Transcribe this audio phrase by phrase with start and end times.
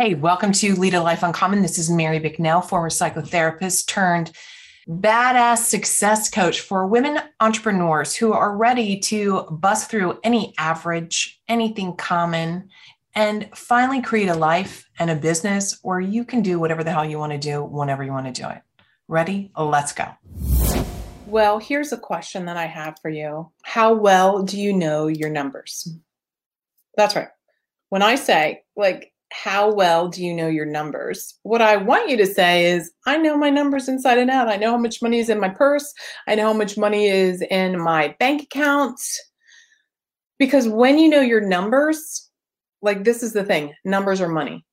[0.00, 1.60] Hey, welcome to Lead a Life Uncommon.
[1.60, 4.30] This is Mary Bicknell, former psychotherapist turned
[4.88, 11.96] badass success coach for women entrepreneurs who are ready to bust through any average, anything
[11.96, 12.68] common,
[13.16, 17.04] and finally create a life and a business where you can do whatever the hell
[17.04, 18.62] you want to do whenever you want to do it.
[19.08, 19.50] Ready?
[19.58, 20.06] Let's go.
[21.26, 25.28] Well, here's a question that I have for you How well do you know your
[25.28, 25.92] numbers?
[26.96, 27.30] That's right.
[27.88, 31.34] When I say, like, how well do you know your numbers?
[31.42, 34.48] What I want you to say is, I know my numbers inside and out.
[34.48, 35.92] I know how much money is in my purse.
[36.26, 39.00] I know how much money is in my bank account.
[40.38, 42.28] Because when you know your numbers,
[42.82, 44.64] like this is the thing numbers are money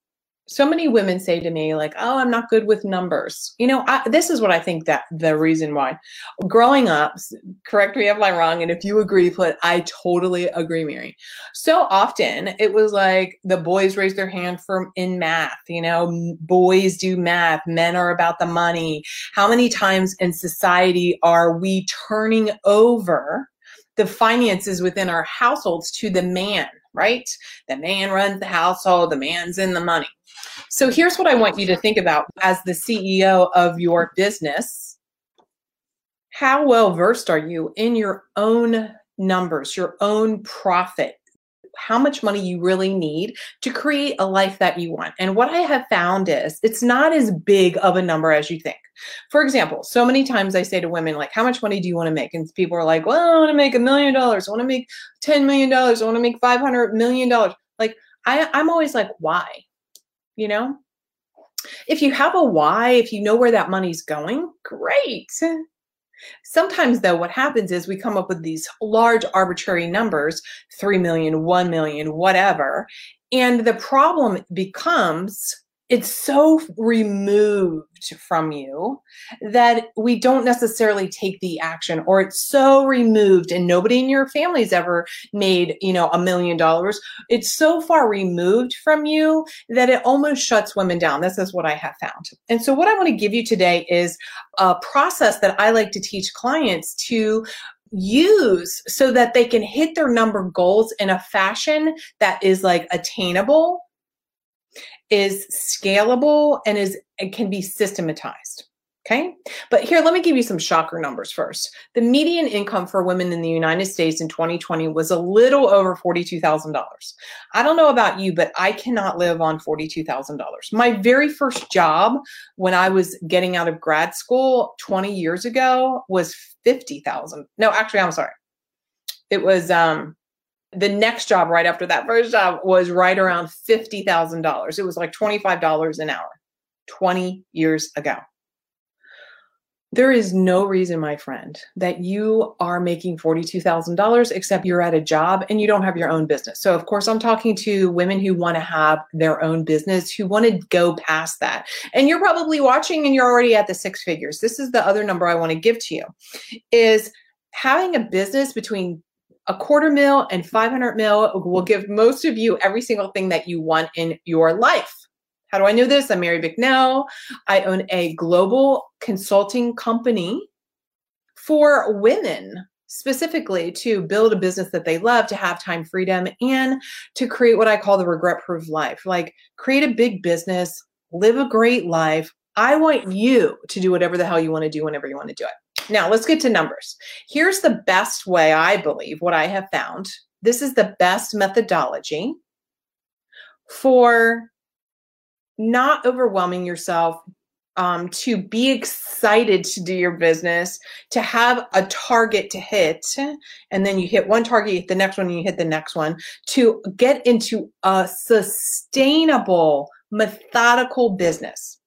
[0.48, 3.56] so many women say to me like oh i'm not good with numbers.
[3.58, 5.98] You know I, this is what i think that the reason why.
[6.48, 7.16] Growing up
[7.66, 11.16] correct me if i'm wrong and if you agree put i totally agree mary.
[11.54, 16.36] So often it was like the boys raise their hand for in math you know
[16.42, 19.04] boys do math men are about the money.
[19.34, 23.50] How many times in society are we turning over
[23.96, 27.30] the finances within our households to the man right
[27.68, 30.08] the man runs the household the man's in the money
[30.70, 34.98] so here's what I want you to think about as the CEO of your business.
[36.32, 41.16] How well versed are you in your own numbers, your own profit?
[41.78, 45.14] How much money you really need to create a life that you want.
[45.20, 48.60] And what I have found is it's not as big of a number as you
[48.60, 48.78] think.
[49.30, 51.96] For example, so many times I say to women, like, how much money do you
[51.96, 52.34] want to make?
[52.34, 54.48] And people are like, well, I want to make a million dollars.
[54.48, 54.88] I want to make
[55.24, 55.72] $10 million.
[55.74, 57.30] I want to make $500 million.
[57.78, 57.96] Like,
[58.26, 59.46] I, I'm always like, why?
[60.36, 60.78] you know?
[61.88, 65.32] If you have a why, if you know where that money's going, great.
[66.44, 70.42] Sometimes, though, what happens is we come up with these large arbitrary numbers
[70.80, 72.88] 3 million, 1 million, whatever.
[73.32, 75.54] And the problem becomes
[75.90, 79.00] it's so removed from you
[79.52, 84.28] that we don't necessarily take the action or it's so removed and nobody in your
[84.30, 87.00] family's ever made you know a million dollars.
[87.30, 91.22] It's so far removed from you that it almost shuts women down.
[91.22, 92.30] This is what i have found.
[92.50, 94.18] And so what i want to give you today is
[94.58, 97.46] a process that i like to teach clients to
[97.92, 102.88] use so that they can hit their number goals in a fashion that is like
[102.92, 103.85] attainable
[105.10, 108.66] is scalable and is and can be systematized.
[109.06, 109.36] Okay.
[109.70, 111.70] But here, let me give you some shocker numbers first.
[111.94, 115.96] The median income for women in the United States in 2020 was a little over
[115.96, 116.84] $42,000.
[117.54, 120.40] I don't know about you, but I cannot live on $42,000.
[120.72, 122.18] My very first job
[122.56, 127.46] when I was getting out of grad school 20 years ago was 50,000.
[127.60, 128.32] No, actually, I'm sorry.
[129.30, 130.16] It was um
[130.78, 134.80] the next job right after that first job was right around $50,000.
[134.80, 136.30] It was like $25 an hour
[136.88, 138.16] 20 years ago.
[139.92, 145.00] There is no reason, my friend, that you are making $42,000 except you're at a
[145.00, 146.60] job and you don't have your own business.
[146.60, 150.28] So, of course, I'm talking to women who want to have their own business, who
[150.28, 151.68] want to go past that.
[151.94, 154.40] And you're probably watching and you're already at the six figures.
[154.42, 156.04] This is the other number I want to give to you
[156.74, 157.10] is
[157.52, 159.02] having a business between
[159.48, 163.48] a quarter mil and 500 mil will give most of you every single thing that
[163.48, 164.94] you want in your life.
[165.48, 166.10] How do I know this?
[166.10, 167.08] I'm Mary Bicknell.
[167.48, 170.42] I own a global consulting company
[171.36, 176.82] for women specifically to build a business that they love, to have time freedom, and
[177.16, 179.06] to create what I call the regret proof life.
[179.06, 182.34] Like, create a big business, live a great life.
[182.56, 185.30] I want you to do whatever the hell you want to do whenever you want
[185.30, 185.52] to do it.
[185.90, 186.96] Now, let's get to numbers.
[187.30, 190.10] Here's the best way I believe what I have found.
[190.42, 192.34] This is the best methodology
[193.70, 194.44] for
[195.58, 197.18] not overwhelming yourself,
[197.78, 200.80] um, to be excited to do your business,
[201.12, 204.96] to have a target to hit, and then you hit one target, you hit the
[204.96, 206.16] next one, and you hit the next one,
[206.48, 211.80] to get into a sustainable, methodical business.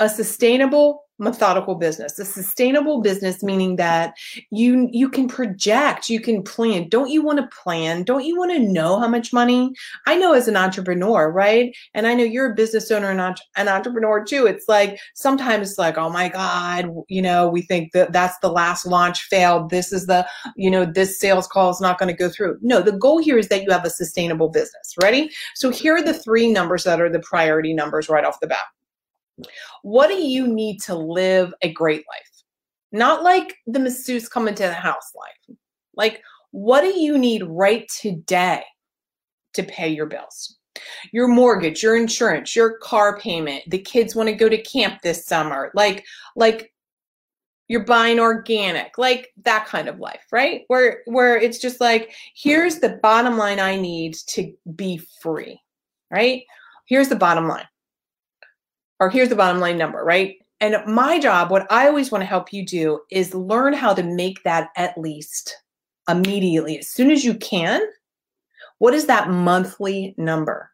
[0.00, 2.18] A sustainable, methodical business.
[2.18, 4.14] A sustainable business meaning that
[4.50, 6.88] you you can project you can plan.
[6.88, 8.02] Don't you want to plan?
[8.02, 9.72] Don't you want to know how much money?
[10.06, 11.74] I know as an entrepreneur right?
[11.94, 14.46] And i know you're a business owner and an entrepreneur too.
[14.46, 18.50] It's like sometimes it's like oh my god you know we think that that's the
[18.50, 19.70] last launch failed.
[19.70, 20.26] This is the
[20.56, 22.58] you know this sales call is not going to go through.
[22.60, 24.94] No the goal here is that you have a sustainable business.
[25.00, 25.30] Ready?
[25.54, 28.64] So here are the three numbers that are the priority numbers right off the bat
[29.82, 32.42] what do you need to live a great life?
[32.92, 35.56] Not like the masseuse coming to the house life.
[35.94, 38.62] Like, what do you need right today
[39.54, 40.58] to pay your bills?
[41.12, 45.24] your mortgage, your insurance, your car payment, the kids want to go to camp this
[45.24, 46.04] summer, like
[46.36, 46.72] like
[47.68, 50.62] you're buying organic, like that kind of life, right?
[50.68, 55.60] Where where it's just like here's the bottom line I need to be free,
[56.10, 56.42] right?
[56.86, 57.66] Here's the bottom line.
[59.04, 60.36] Or here's the bottom line number, right?
[60.60, 64.02] And my job, what I always want to help you do is learn how to
[64.02, 65.54] make that at least
[66.08, 67.82] immediately as soon as you can.
[68.78, 70.70] What is that monthly number?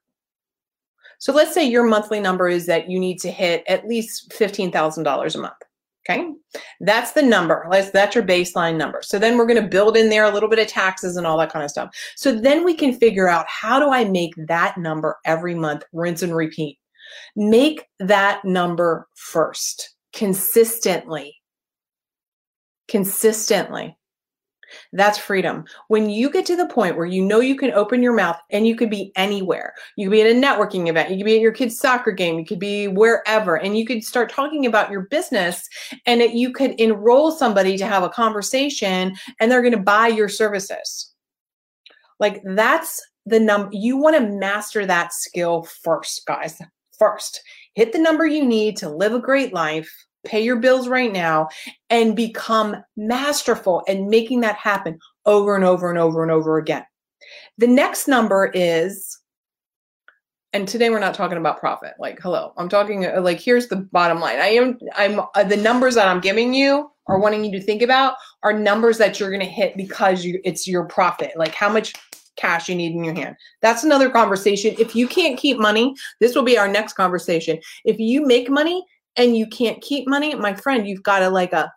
[1.19, 5.35] So let's say your monthly number is that you need to hit at least $15,000
[5.35, 5.55] a month.
[6.09, 6.31] Okay.
[6.81, 7.67] That's the number.
[7.69, 9.01] That's your baseline number.
[9.03, 11.37] So then we're going to build in there a little bit of taxes and all
[11.39, 11.91] that kind of stuff.
[12.15, 16.23] So then we can figure out how do I make that number every month, rinse
[16.23, 16.79] and repeat.
[17.37, 21.37] Make that number first consistently.
[22.89, 23.97] Consistently.
[24.93, 25.65] That's freedom.
[25.89, 28.67] When you get to the point where you know you can open your mouth and
[28.67, 31.41] you could be anywhere, you could be at a networking event, you could be at
[31.41, 35.03] your kid's soccer game, you could be wherever, and you could start talking about your
[35.03, 35.69] business
[36.07, 40.09] and that you could enroll somebody to have a conversation and they're going to buy
[40.09, 41.13] your services.
[42.19, 46.59] Like that's the number you want to master that skill first, guys.
[47.01, 47.41] First,
[47.75, 49.91] hit the number you need to live a great life
[50.25, 51.49] pay your bills right now
[51.89, 56.85] and become masterful and making that happen over and over and over and over again.
[57.59, 59.17] The next number is
[60.53, 61.93] and today we're not talking about profit.
[62.01, 64.41] Like, hello, I'm talking uh, like here's the bottom line.
[64.41, 67.83] I am I'm uh, the numbers that I'm giving you or wanting you to think
[67.83, 71.33] about are numbers that you're going to hit because you it's your profit.
[71.37, 71.93] Like how much
[72.37, 73.37] cash you need in your hand.
[73.61, 74.75] That's another conversation.
[74.79, 77.59] If you can't keep money, this will be our next conversation.
[77.85, 78.85] If you make money
[79.17, 81.73] and you can't keep money, my friend, you've got a like a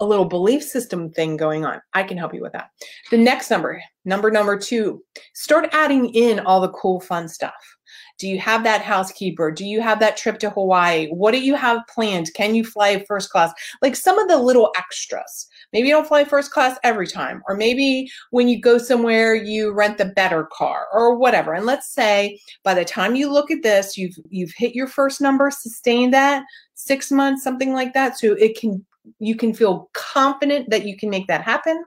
[0.00, 1.80] a little belief system thing going on.
[1.92, 2.70] I can help you with that.
[3.10, 5.02] The next number, number number 2,
[5.34, 7.54] start adding in all the cool fun stuff.
[8.18, 9.50] Do you have that housekeeper?
[9.50, 11.08] Do you have that trip to Hawaii?
[11.08, 12.32] What do you have planned?
[12.34, 13.52] Can you fly first class?
[13.80, 15.46] Like some of the little extras.
[15.72, 19.72] Maybe you don't fly first class every time, or maybe when you go somewhere, you
[19.72, 21.52] rent the better car or whatever.
[21.52, 25.20] And let's say by the time you look at this, you've you've hit your first
[25.20, 26.44] number, sustained that
[26.74, 28.18] six months, something like that.
[28.18, 28.84] So it can
[29.18, 31.84] you can feel confident that you can make that happen.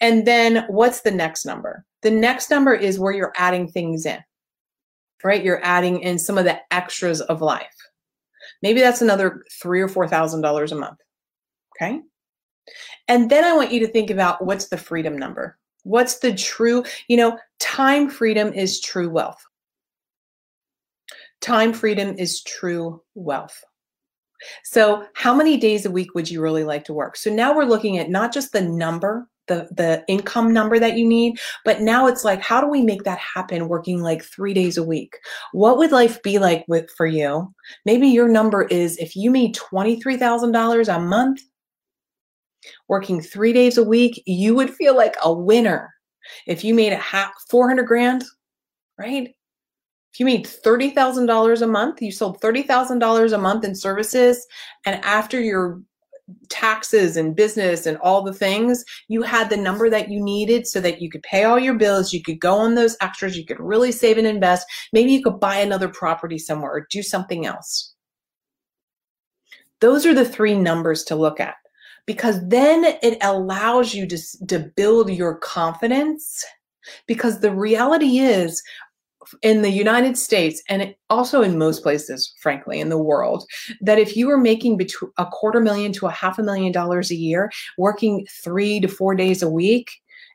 [0.00, 1.84] And then what's the next number?
[2.02, 4.18] The next number is where you're adding things in,
[5.22, 5.44] right?
[5.44, 7.66] You're adding in some of the extras of life.
[8.62, 10.98] Maybe that's another three or four thousand dollars a month.
[11.76, 12.00] Okay.
[13.08, 15.58] And then I want you to think about what's the freedom number?
[15.84, 19.44] What's the true, you know, time freedom is true wealth.
[21.40, 23.62] Time freedom is true wealth.
[24.64, 27.16] So, how many days a week would you really like to work?
[27.16, 31.06] So now we're looking at not just the number, the the income number that you
[31.06, 34.76] need, but now it's like how do we make that happen working like 3 days
[34.76, 35.18] a week?
[35.52, 37.52] What would life be like with for you?
[37.84, 41.40] Maybe your number is if you made $23,000 a month,
[42.88, 45.92] working three days a week, you would feel like a winner.
[46.46, 48.24] If you made a half 400 grand,
[48.98, 49.28] right?
[50.12, 54.46] If you made $30,000 a month, you sold $30,000 a month in services,
[54.86, 55.80] and after your
[56.48, 60.80] taxes and business and all the things, you had the number that you needed so
[60.80, 63.60] that you could pay all your bills, you could go on those extras, you could
[63.60, 64.66] really save and invest.
[64.92, 67.94] Maybe you could buy another property somewhere or do something else.
[69.80, 71.56] Those are the three numbers to look at
[72.06, 76.44] because then it allows you to, to build your confidence.
[77.06, 78.62] Because the reality is,
[79.42, 83.44] in the United States and also in most places, frankly, in the world,
[83.80, 87.10] that if you were making between a quarter million to a half a million dollars
[87.10, 89.90] a year, working three to four days a week,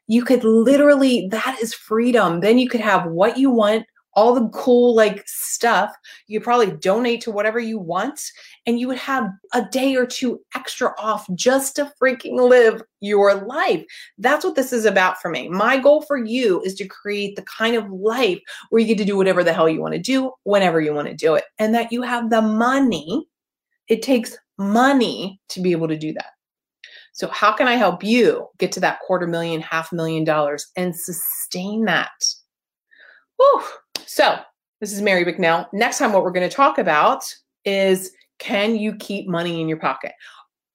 [0.08, 2.42] you could literally, that is freedom.
[2.42, 5.94] Then you could have what you want all the cool like stuff.
[6.28, 8.22] You probably donate to whatever you want
[8.66, 13.36] and you would have a day or two extra off just to freaking live your
[13.36, 13.84] life.
[14.18, 15.50] That's what this is about for me.
[15.50, 18.40] My goal for you is to create the kind of life
[18.70, 21.08] where you get to do whatever the hell you want to do whenever you want
[21.08, 23.28] to do it and that you have the money.
[23.88, 26.32] It takes money to be able to do that.
[27.14, 30.96] So, how can I help you get to that quarter million, half million dollars and
[30.96, 32.12] sustain that?
[33.38, 33.64] Whew.
[34.06, 34.40] So,
[34.80, 35.70] this is Mary Bicknell.
[35.74, 37.24] Next time, what we're going to talk about
[37.66, 40.14] is can you keep money in your pocket?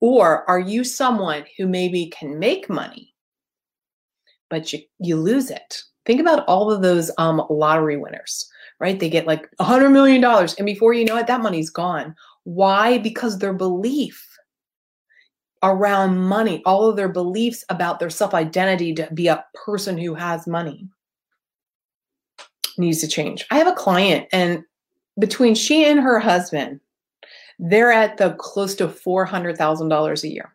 [0.00, 3.14] Or are you someone who maybe can make money,
[4.48, 5.82] but you, you lose it?
[6.04, 9.00] Think about all of those um, lottery winners, right?
[9.00, 12.14] They get like a $100 million, and before you know it, that money's gone.
[12.44, 12.98] Why?
[12.98, 14.24] Because their belief
[15.64, 20.14] around money, all of their beliefs about their self identity to be a person who
[20.14, 20.88] has money
[22.78, 23.46] needs to change.
[23.50, 24.64] I have a client, and
[25.18, 26.80] between she and her husband,
[27.58, 30.54] they're at the close to $400,000 a year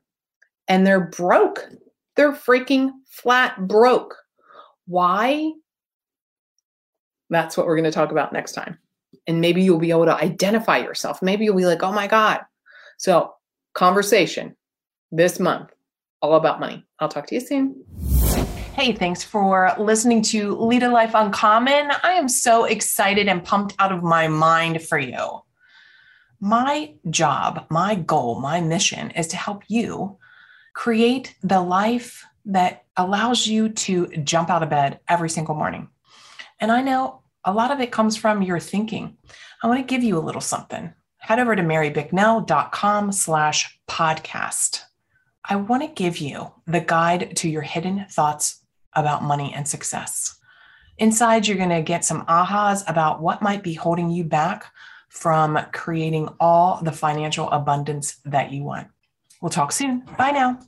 [0.67, 1.67] and they're broke.
[2.15, 4.15] They're freaking flat broke.
[4.87, 5.51] Why?
[7.29, 8.77] That's what we're going to talk about next time.
[9.27, 11.21] And maybe you'll be able to identify yourself.
[11.21, 12.41] Maybe you'll be like, oh my God.
[12.97, 13.33] So,
[13.73, 14.55] conversation
[15.11, 15.71] this month,
[16.21, 16.85] all about money.
[16.99, 17.83] I'll talk to you soon.
[18.73, 21.91] Hey, thanks for listening to Lead a Life Uncommon.
[22.03, 25.41] I am so excited and pumped out of my mind for you.
[26.39, 30.17] My job, my goal, my mission is to help you
[30.73, 35.89] create the life that allows you to jump out of bed every single morning.
[36.59, 39.17] And I know a lot of it comes from your thinking.
[39.61, 40.93] I want to give you a little something.
[41.17, 44.81] Head over to marybicknell.com slash podcast.
[45.43, 48.60] I want to give you the guide to your hidden thoughts
[48.93, 50.35] about money and success.
[50.97, 54.65] Inside, you're going to get some ahas about what might be holding you back
[55.09, 58.87] from creating all the financial abundance that you want.
[59.41, 60.01] We'll talk soon.
[60.17, 60.59] Bye now.